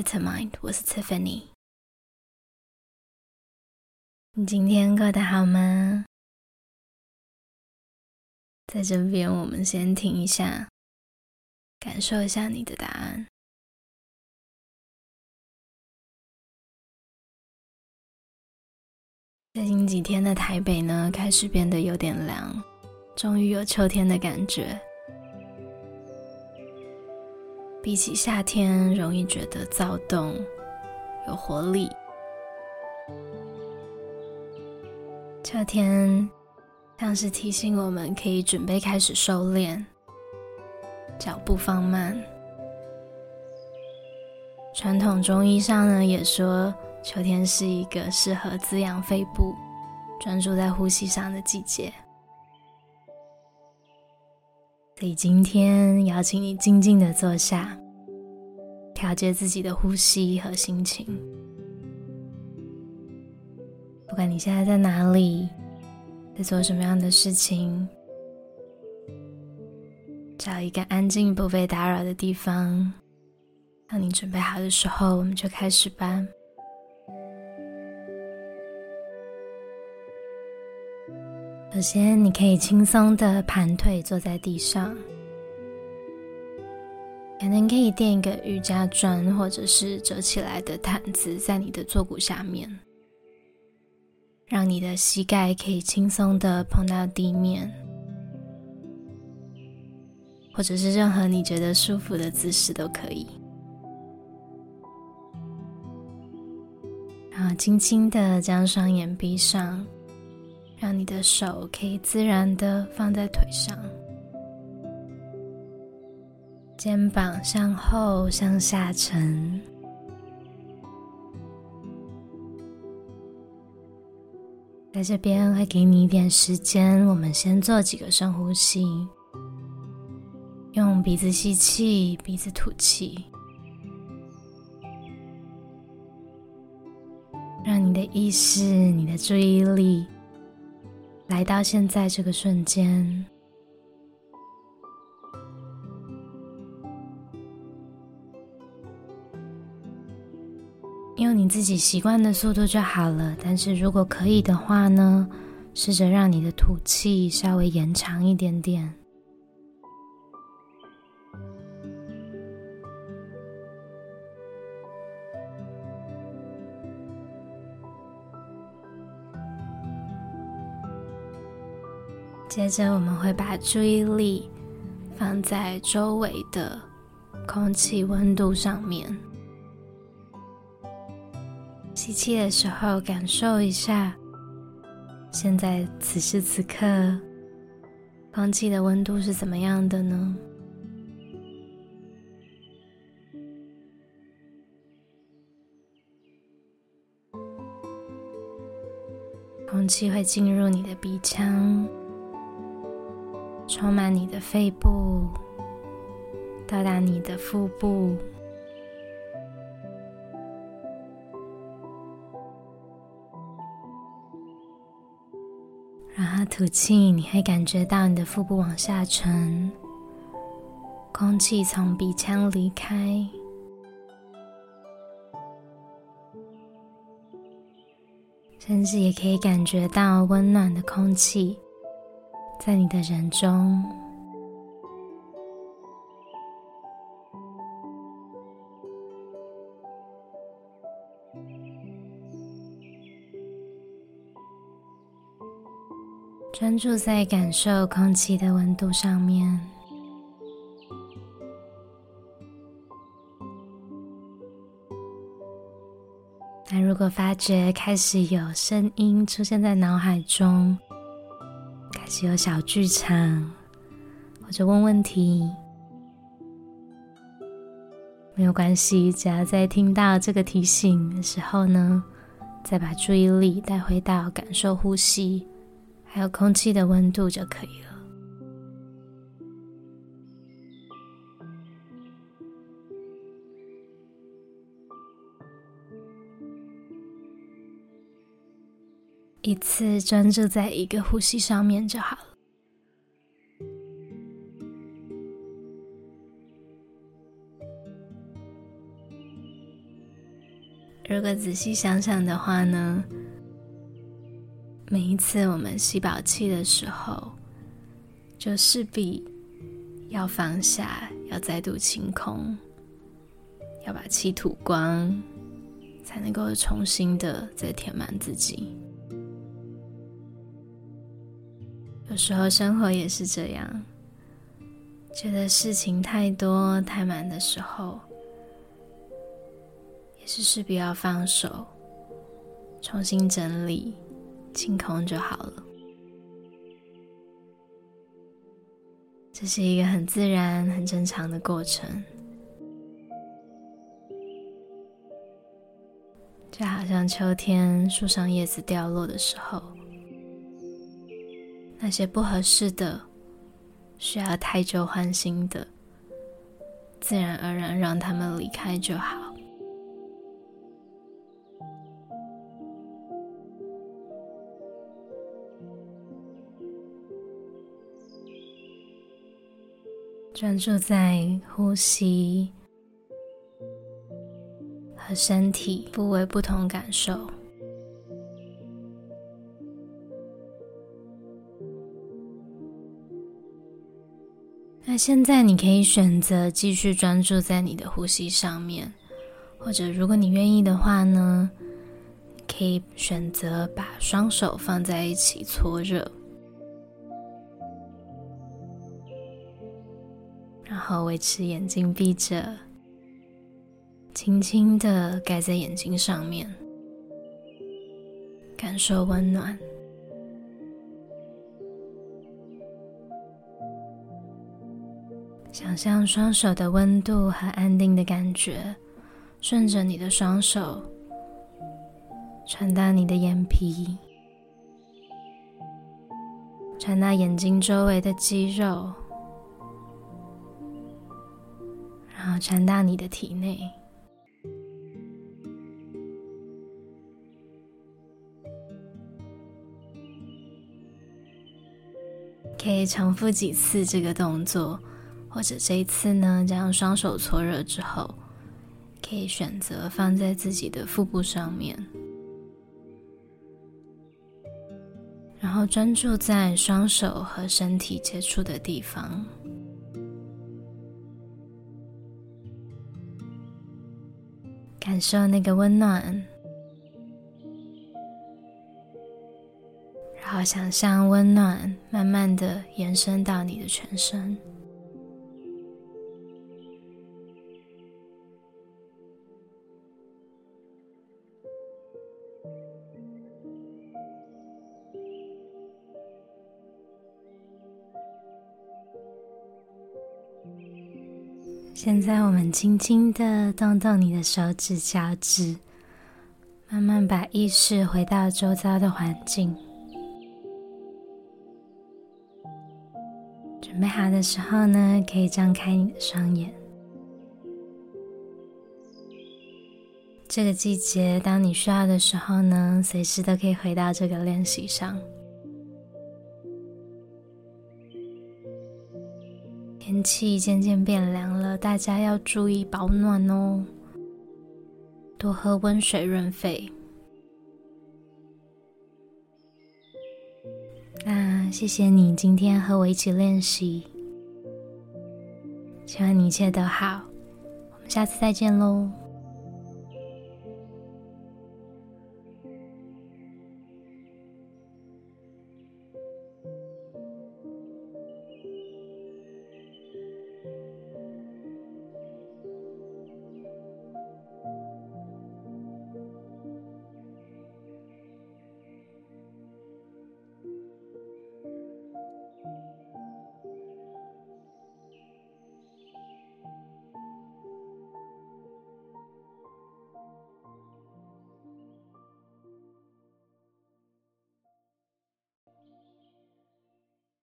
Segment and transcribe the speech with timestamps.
[0.00, 1.42] Vitamind，我是 Tiffany。
[4.32, 6.06] 你今天过得好吗？
[8.68, 10.70] 在这边，我们先停一下，
[11.78, 13.26] 感受一下你的答案。
[19.52, 22.64] 最近几天的台北呢，开始变得有点凉，
[23.14, 24.80] 终于有秋天的感觉。
[27.82, 30.34] 比起夏天，容易觉得躁动、
[31.26, 31.88] 有活力。
[35.42, 36.28] 秋天
[36.98, 39.82] 像是提醒我们可以准备开始收敛，
[41.18, 42.22] 脚步放慢。
[44.74, 49.54] 传统中医上呢，也说秋天是一个适合滋养肺部、
[50.20, 51.90] 专注在呼吸上的季节。
[55.00, 57.74] 所以今天邀请你静静的坐下，
[58.94, 61.06] 调节自己的呼吸和心情。
[64.06, 65.48] 不管你现在在哪里，
[66.36, 67.88] 在做什么样的事情，
[70.36, 72.92] 找一个安静不被打扰的地方。
[73.88, 76.22] 当你准备好的时候，我们就开始吧。
[81.80, 84.94] 首先，你可以轻松的盘腿坐在地上，
[87.40, 92.68] 可能可以垫一个瑜伽砖或者是折起来的毯子在你的坐骨下面，
[94.44, 97.66] 让你的膝盖可以轻松的碰到地面，
[100.52, 103.26] 或者是任何你觉得舒服的姿势都可以。
[107.30, 109.82] 然后轻轻的将双眼闭上。
[110.80, 113.76] 让你的手可以自然的放在腿上，
[116.78, 119.60] 肩膀向后向下沉。
[124.90, 129.06] 在这边会给你一点时间，我们先做几个深呼吸，
[130.72, 133.22] 用鼻子吸气，鼻子吐气，
[137.62, 140.06] 让你的意识、你的注意力。
[141.30, 143.24] 来到现在这个瞬间，
[151.18, 153.36] 用你自己习惯的速度就好了。
[153.40, 155.28] 但是如果可以的话呢，
[155.72, 158.92] 试着让你的吐气稍微延长一点点。
[172.50, 174.50] 接着，我们会把注意力
[175.14, 176.76] 放在周围的
[177.46, 179.16] 空气温度上面。
[181.94, 184.12] 吸气的时候，感受一下，
[185.30, 186.76] 现在此时此刻，
[188.34, 190.36] 空气的温度是怎么样的呢？
[199.68, 201.88] 空气会进入你的鼻腔。
[203.70, 205.28] 充满你的肺部，
[206.66, 208.16] 到达你的腹部，
[216.16, 219.70] 然后吐气，你会感觉到你的腹部往下沉，
[221.12, 223.24] 空气从鼻腔离开，
[228.58, 231.56] 甚至也可以感觉到温暖的空气。
[232.62, 233.82] 在你的人中，
[246.52, 249.58] 专注在感受空气的温度上面。
[256.70, 260.78] 那如果发觉开始有声音出现在脑海中，
[262.10, 263.52] 只有小剧场，
[264.44, 265.48] 或者问问题，
[268.34, 269.12] 没有关系。
[269.12, 272.02] 只要在听到这个提醒的时候呢，
[272.64, 275.46] 再把注意力带回到感受呼吸，
[276.04, 277.89] 还有空气的温度就可以了。
[289.42, 292.22] 一次专注在一个呼吸上面就好了。
[301.08, 303.02] 如果仔细想想的话呢，
[304.90, 307.32] 每一次我们吸饱气的时候，
[308.38, 309.24] 就势必
[310.10, 312.56] 要放下，要再度清空，
[313.86, 315.20] 要把气吐光，
[316.04, 318.76] 才能够重新的再填满自己。
[322.10, 323.82] 有时候生活也是这样，
[325.14, 328.00] 觉得事情太多太满的时候，
[330.18, 331.64] 也是势必要放手，
[332.82, 333.94] 重新整理，
[334.52, 335.62] 清空就好了。
[339.32, 341.88] 这是一个很自然、很正常的过程，
[346.50, 349.62] 就好像秋天树上叶子掉落的时候。
[351.82, 353.00] 那些不合适的、
[353.96, 355.66] 需要汰旧换新的，
[357.00, 359.16] 自然而然让他们离开就好。
[370.34, 372.50] 专注在呼吸
[374.96, 377.28] 和身体部位不同感受。
[384.92, 388.92] 那现在你可以选择继续专注在你的呼吸上面，
[389.56, 391.48] 或者如果你愿意的话呢，
[392.48, 396.10] 可以选择把双手放在一起搓热，
[400.64, 402.52] 然后维持眼睛闭着，
[404.12, 406.52] 轻轻的盖在眼睛上面，
[408.56, 409.56] 感受温暖。
[415.52, 418.74] 想象双手的温度和安定的感觉，
[419.40, 420.80] 顺着你的双手
[422.46, 423.98] 传到你的眼皮，
[426.78, 428.92] 传到眼睛周围的肌肉，
[432.16, 433.58] 然后传到你的体内。
[442.62, 444.78] 可以重复几次这个动作。
[445.32, 448.12] 或者这一次呢，将双手搓热之后，
[449.00, 451.78] 可以选择放在自己的腹部上面，
[455.38, 459.24] 然后专注在双手和身体接触的地方，
[464.80, 466.02] 感受那个温暖，
[470.20, 474.36] 然后想象温暖慢慢的延伸到你的全身。
[491.72, 495.56] 现在我们轻轻的动动你的手指、脚趾，
[496.68, 499.56] 慢慢把意识回到周遭的环境。
[503.62, 506.52] 准备好的时候呢，可以张开你的双眼。
[510.28, 514.98] 这个季节，当你需要的时候呢，随时都可以回到这个练习上。
[519.90, 523.60] 天气渐渐变凉了，大家要注意保暖哦，
[525.18, 526.70] 多喝温水润肺。
[531.04, 533.82] 那谢谢你今天和我一起练习，
[535.86, 537.00] 希望你一切都好，
[537.72, 538.88] 我们下次再见喽。